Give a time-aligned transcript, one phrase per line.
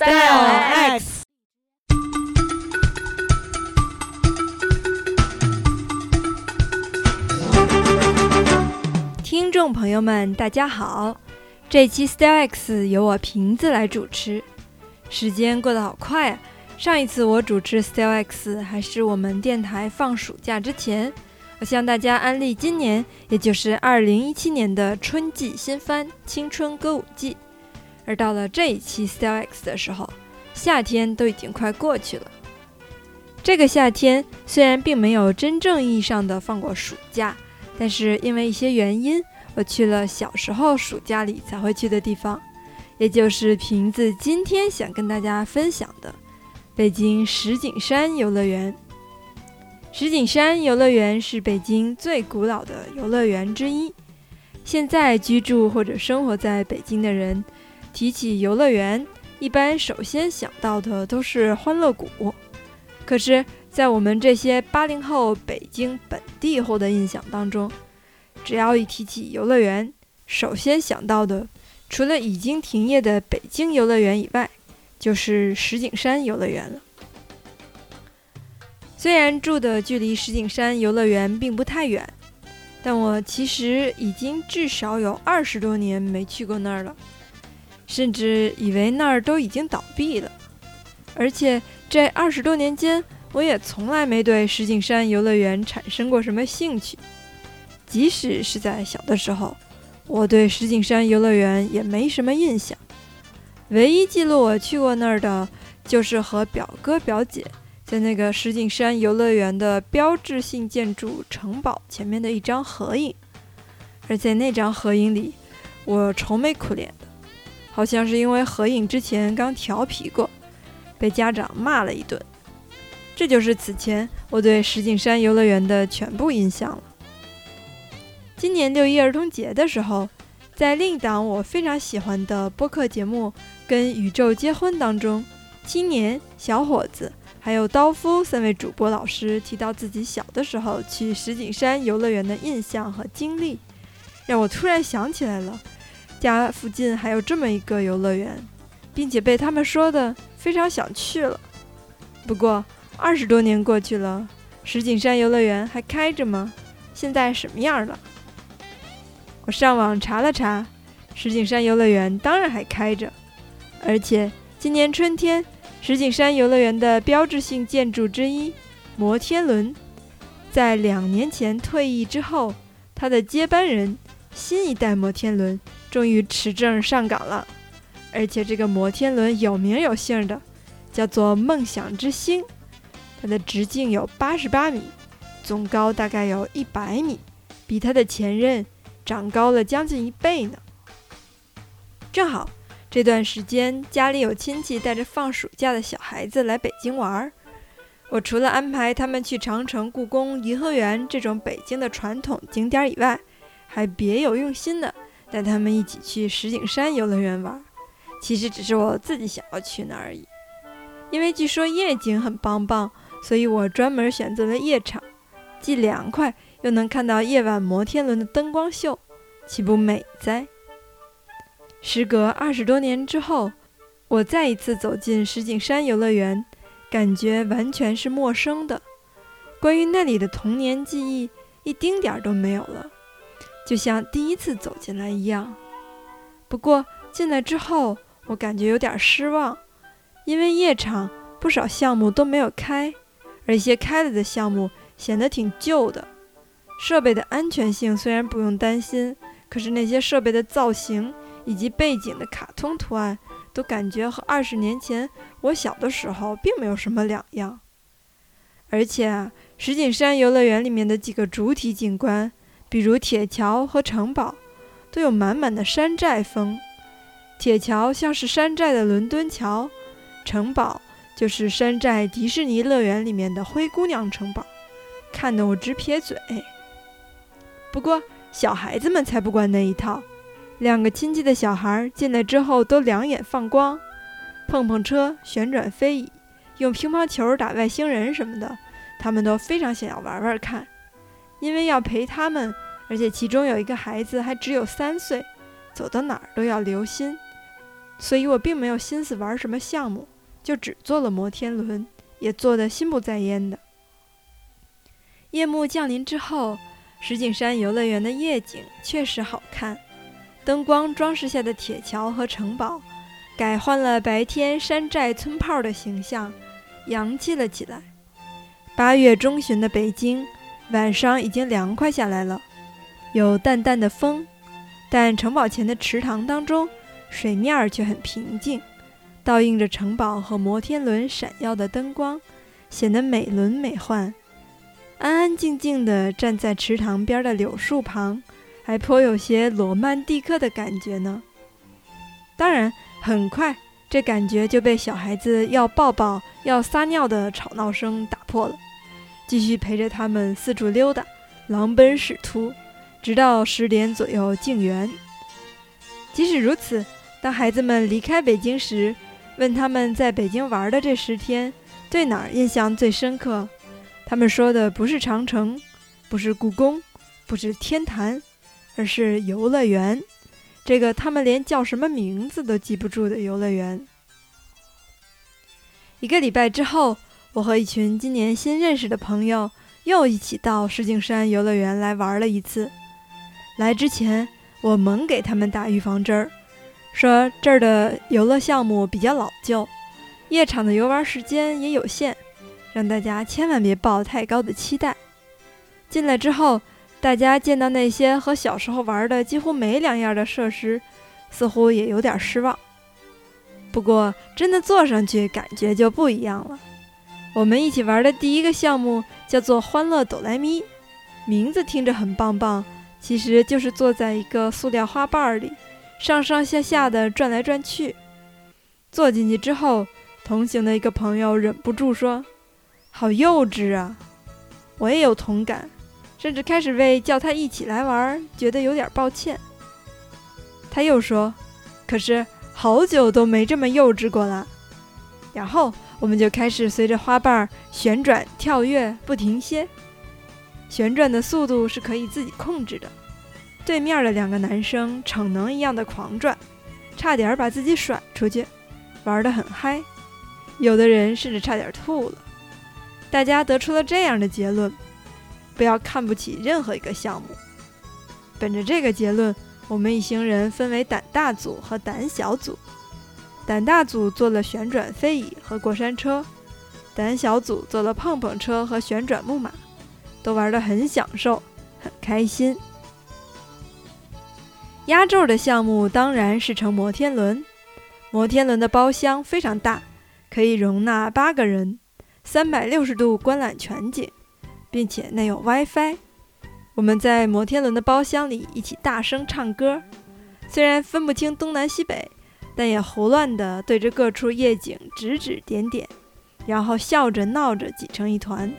[0.00, 0.12] Style
[0.98, 1.24] X。
[9.22, 11.14] 听众朋友们，大家好！
[11.68, 14.42] 这期 Style X 由我瓶子来主持。
[15.10, 16.38] 时间过得好快啊！
[16.78, 21.12] 上一次我主持 Style X 还是我们电台放暑假之前，
[21.58, 27.34] 我向大家安利今年，也就是二零一七年的春季新番《青春歌舞伎》。
[28.10, 30.10] 而到了这一期 Style X 的时候，
[30.52, 32.28] 夏天都已经快过去了。
[33.40, 37.36] 这个夏天虽然并没有真正意义上的放过暑假，
[37.78, 39.22] 但是因为一些原因，
[39.54, 42.42] 我去了小时候暑假里才会去的地方，
[42.98, 46.12] 也就是瓶子今天想跟大家分享的
[46.74, 48.74] 北京石景山游乐园。
[49.92, 53.94] 石景山游乐园是北京最古老的游乐园之一，
[54.64, 57.44] 现在居住或者生活在北京的人。
[57.92, 59.06] 提起游乐园，
[59.38, 62.08] 一般首先想到的都是欢乐谷。
[63.04, 67.70] 可是，在我们这些八零后北京本地后的印象当中，
[68.44, 69.92] 只要一提起游乐园，
[70.26, 71.46] 首先想到的，
[71.88, 74.48] 除了已经停业的北京游乐园以外，
[74.98, 76.80] 就是石景山游乐园了。
[78.96, 82.06] 虽然住的距离石景山游乐园并不太远，
[82.82, 86.94] 但我其实已经至少有二十多年没去过那儿了。
[87.90, 90.30] 甚至以为那儿都已经倒闭了，
[91.16, 93.02] 而且这二十多年间，
[93.32, 96.96] 我也从来没对石景山游乐园产生过什么兴趣。
[97.88, 99.56] 即使是在小的时候，
[100.06, 102.78] 我对石景山游乐园也没什么印象。
[103.70, 105.48] 唯一记录我去过那儿的，
[105.84, 107.44] 就是和表哥表姐
[107.84, 113.12] 在那个石景山游乐园的标志性建筑城堡前面的一张合影。
[114.06, 115.34] 而在那张合影里，
[115.84, 116.94] 我愁眉苦脸。
[117.72, 120.28] 好像是因为合影之前刚调皮过，
[120.98, 122.20] 被家长骂了一顿。
[123.16, 126.82] 这就是此前我对石景山游乐园的全部印象了。
[128.36, 130.08] 今年六一儿童节的时候，
[130.54, 133.28] 在另一档我非常喜欢的播客节目
[133.68, 135.22] 《跟宇宙结婚》当中，
[135.66, 143.58] 青年、小伙子还有刀夫三位主播老师提到自己小的时候去石景山游乐园的印象和经历，
[144.26, 145.60] 让我突然想起来了。
[146.20, 148.36] 家附近还有这么一个游乐园，
[148.94, 151.40] 并且被他们说的非常想去了。
[152.26, 152.62] 不过
[152.96, 154.28] 二十多年过去了，
[154.62, 156.52] 石景山游乐园还开着吗？
[156.92, 157.98] 现在什么样了？
[159.46, 160.66] 我上网查了查，
[161.14, 163.10] 石景山游乐园当然还开着，
[163.82, 165.42] 而且今年春天，
[165.80, 168.52] 石景山游乐园的标志性建筑之一
[168.96, 169.74] 摩天轮，
[170.52, 172.54] 在两年前退役之后，
[172.94, 173.96] 它的接班人
[174.34, 175.58] 新一代摩天轮。
[175.90, 177.46] 终于持证上岗了，
[178.12, 180.40] 而且这个摩天轮有名有姓的，
[180.92, 182.44] 叫做梦想之星。
[183.20, 184.82] 它的直径有八十八米，
[185.42, 187.18] 总高大概有一百米，
[187.66, 188.64] 比它的前任
[189.04, 190.56] 长高了将近一倍呢。
[192.12, 192.48] 正好
[192.90, 197.32] 这段时间家里有亲戚带着放暑假的小孩子来北京玩儿，
[198.08, 203.20] 我除了安排他们去长城、故宫、颐和园这种北京的传统景点以外，
[203.66, 204.94] 还别有用心的。
[205.30, 207.62] 带他们一起去石景山游乐园玩，
[208.20, 210.26] 其实只是我自己想要去那而已。
[211.10, 212.90] 因为据说夜景很棒棒，
[213.22, 215.02] 所以我专门选择了夜场，
[215.60, 218.98] 既凉快又能看到夜晚摩天轮的灯光秀，
[219.46, 220.46] 岂不美哉？
[221.80, 223.50] 时隔二十多年之后，
[224.08, 226.44] 我再一次走进石景山游乐园，
[226.90, 228.82] 感觉完全是陌生的，
[229.60, 231.30] 关于那里的童年记忆
[231.62, 232.86] 一丁点儿都没有了。
[233.70, 235.54] 就像第一次走进来一样，
[236.48, 239.56] 不过进来之后，我感觉有点失望，
[240.24, 241.08] 因为夜场
[241.38, 242.92] 不少项目都没有开，
[243.46, 246.08] 而一些开了的项目显得挺旧的。
[246.80, 249.14] 设备的安全性虽然不用担心，
[249.48, 251.14] 可是那些设备的造型
[251.44, 253.16] 以及背景的卡通图案，
[253.54, 255.08] 都感觉和二十年前
[255.42, 257.60] 我小的时候并没有什么两样。
[258.70, 262.32] 而且啊，石景山游乐园里面的几个主体景观。
[262.70, 264.36] 比如铁桥和城堡，
[264.92, 266.58] 都有满满的山寨风。
[267.38, 269.68] 铁桥像是山寨的伦敦桥，
[270.24, 270.80] 城堡
[271.16, 274.46] 就是山寨迪士尼乐园里面的灰姑娘城堡，
[275.12, 276.16] 看得我直撇嘴。
[277.72, 278.00] 不过
[278.30, 280.00] 小孩子们才不管那一套，
[280.58, 283.80] 两个亲戚的小孩进来之后都两眼放光，
[284.46, 286.12] 碰碰车、旋转飞椅、
[286.58, 288.56] 用乒乓球打外星人什么的，
[289.00, 290.66] 他们都非常想要玩玩看。
[291.40, 292.54] 因为要陪他们，
[292.88, 295.24] 而且其中有一个孩子还只有三岁，
[295.72, 297.18] 走到哪儿都要留心，
[297.98, 300.06] 所以我并没有心思玩什么项目，
[300.42, 301.86] 就只坐了摩天轮，
[302.18, 303.58] 也坐得心不在焉的。
[305.30, 306.58] 夜幕降临之后，
[307.00, 309.78] 石景山游乐园的夜景确实好看，
[310.44, 312.80] 灯光装饰下的铁桥和城堡，
[313.36, 316.32] 改换了白天山寨村炮的形象，
[316.86, 317.80] 洋气了起来。
[318.76, 320.26] 八月中旬的北京，
[320.72, 322.40] 晚上已经凉快下来了，
[323.12, 324.26] 有淡淡的风，
[324.88, 326.68] 但城堡前的池塘当中，
[327.10, 328.60] 水面儿却很平静，
[329.24, 332.20] 倒映着城堡和摩天轮闪耀的灯光，
[332.68, 334.12] 显得美轮美奂。
[334.98, 338.22] 安安静静地站在池塘边的柳树旁，
[338.62, 341.22] 还颇有些罗曼蒂克的感觉呢。
[342.36, 343.56] 当然，很快
[343.88, 348.54] 这感觉就被小孩子要抱抱、要撒尿的吵闹声打破了。
[349.30, 351.06] 继续陪着他们四处溜达，
[351.46, 352.52] 狼奔使突，
[353.00, 354.90] 直到十点左右静园。
[356.12, 356.84] 即使如此，
[357.22, 358.92] 当孩子们离开北京时，
[359.36, 361.52] 问他们在北京玩的这十天
[361.88, 363.48] 对哪儿印象最深刻？
[364.04, 365.56] 他们说的不是长城，
[366.08, 366.82] 不是故宫，
[367.28, 368.20] 不是天坛，
[368.74, 370.02] 而是游乐园。
[370.64, 373.86] 这个他们连叫什么名字都记不住的游乐园。
[376.00, 376.96] 一个礼拜之后，
[377.32, 379.50] 我和一群今年新认识的朋友
[379.84, 382.70] 又一起到石景山游乐园来玩了一次。
[383.56, 384.26] 来之前，
[384.62, 386.30] 我猛给他们打预防针儿，
[386.92, 389.68] 说这儿的游乐项目比较老旧，
[390.28, 392.16] 夜场的游玩时间也有限。
[392.72, 394.96] 让大家千万别抱太高的期待。
[395.88, 396.60] 进来之后，
[397.00, 400.80] 大家见到那些和小时候玩的几乎没两样的设施，
[401.32, 402.56] 似乎也有点失望。
[403.72, 406.56] 不过，真的坐上去感觉就不一样了。
[407.32, 410.62] 我们一起玩的第一个项目叫做“欢乐哆来咪”，
[411.26, 412.64] 名字听着很棒棒，
[413.00, 415.52] 其实就是坐在一个塑料花瓣里，
[416.00, 417.94] 上上下下的转来转去。
[418.90, 419.86] 坐进去之后，
[420.24, 422.24] 同行的一个朋友忍不住说。
[422.92, 423.96] 好幼稚啊！
[424.78, 425.70] 我也有同感，
[426.18, 429.38] 甚至开始为叫他一起来玩觉得有点抱歉。
[430.72, 431.32] 他又说
[431.86, 434.44] ：“可是好久都没这么幼稚过了。”
[435.32, 439.68] 然后我们就开始随着花瓣旋转、跳跃不停歇，
[440.68, 442.90] 旋转的速度是可以自己控制的。
[443.66, 446.36] 对面的两个男生逞能一样的狂转，
[446.96, 448.46] 差点把自己甩出去，
[449.04, 449.80] 玩得很嗨。
[450.58, 452.16] 有的人甚至差点吐了。
[453.10, 454.72] 大家得出了这样的结论：
[455.54, 457.28] 不要看不起任何一个项目。
[458.38, 459.36] 本着这个结论，
[459.68, 462.58] 我们一行人分为胆大组和胆小组。
[463.50, 466.24] 胆大组坐了旋转飞椅和过山车，
[466.94, 469.50] 胆小组坐了碰碰车和旋转木马，
[470.22, 471.42] 都玩得很享受，
[471.80, 472.56] 很开心。
[474.86, 477.44] 压轴的项目当然是乘摩天轮。
[478.12, 479.82] 摩天轮的包厢非常大，
[480.30, 481.80] 可以容纳八个人。
[482.22, 484.08] 三百六十度观览全景，
[484.70, 485.96] 并且内有 WiFi。
[486.76, 489.82] 我们在摩天轮的包厢里一起大声唱歌，
[490.48, 492.08] 虽然分不清东南西北，
[492.56, 495.88] 但也胡乱地对着各处夜景指指点点，
[496.46, 498.52] 然后笑着闹着挤成一团。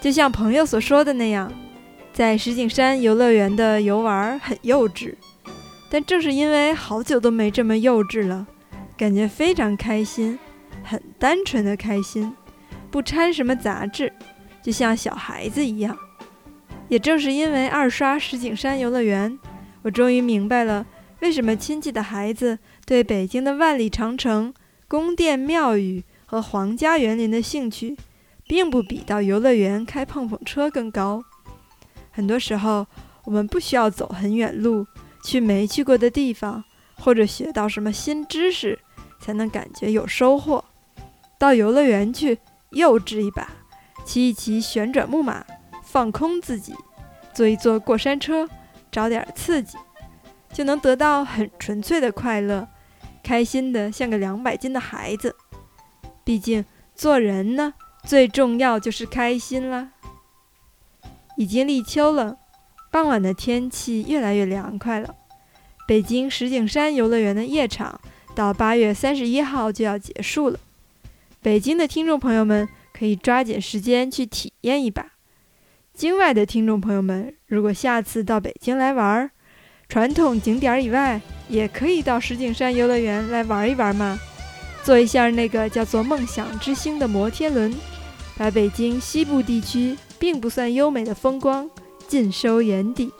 [0.00, 1.52] 就像朋友所说的那样，
[2.12, 5.14] 在石景山游乐园的游玩很幼稚，
[5.90, 8.46] 但正是因为好久都没这么幼稚了，
[8.96, 10.38] 感觉非常开心，
[10.82, 12.34] 很单纯的开心。
[12.90, 14.12] 不掺什么杂质，
[14.62, 15.96] 就像小孩子一样。
[16.88, 19.36] 也正是因为二刷石景山游乐园，
[19.82, 20.86] 我终于明白了
[21.24, 24.52] 为什么亲戚的孩子对北京的万里长城、
[24.86, 27.96] 宫殿庙宇和皇家园林的兴趣，
[28.46, 31.24] 并不比到游乐园开碰碰车更高。
[32.10, 32.86] 很多时候，
[33.24, 34.86] 我们不需要走很远路，
[35.24, 36.62] 去没去过的地方，
[36.96, 38.78] 或者学到什么新知识，
[39.18, 40.62] 才能感觉有收获。
[41.38, 42.38] 到游乐园去。
[42.72, 43.48] 幼稚一把，
[44.04, 45.46] 骑一骑旋转木马，
[45.84, 46.74] 放空自己；
[47.32, 48.46] 坐一坐过山车，
[48.90, 49.78] 找点刺激，
[50.54, 52.68] 就能得到很纯粹的快乐，
[53.24, 55.34] 开心的像个两百斤的孩子。
[56.22, 59.90] 毕竟做人呢，最重要就是开心啦。
[61.36, 62.38] 已经立秋了，
[62.92, 65.16] 傍晚的天气越来越凉快了。
[65.88, 68.00] 北京石景山游乐园的夜场
[68.34, 70.60] 到八月三十一号就要结束了。
[71.42, 75.14] 北京的听众朋友们可以抓紧时间去体验一把。
[75.92, 79.30] 京外的听众朋友们，如果下次到北京来玩，
[79.94, 84.18] 传统景点以外，也可以到石景山游乐园来玩一玩嘛，
[84.82, 87.72] 坐一下那个叫做“梦想之星”的摩天轮，
[88.36, 91.70] 把北京西部地区并不算优美的风光
[92.08, 93.12] 尽收眼底。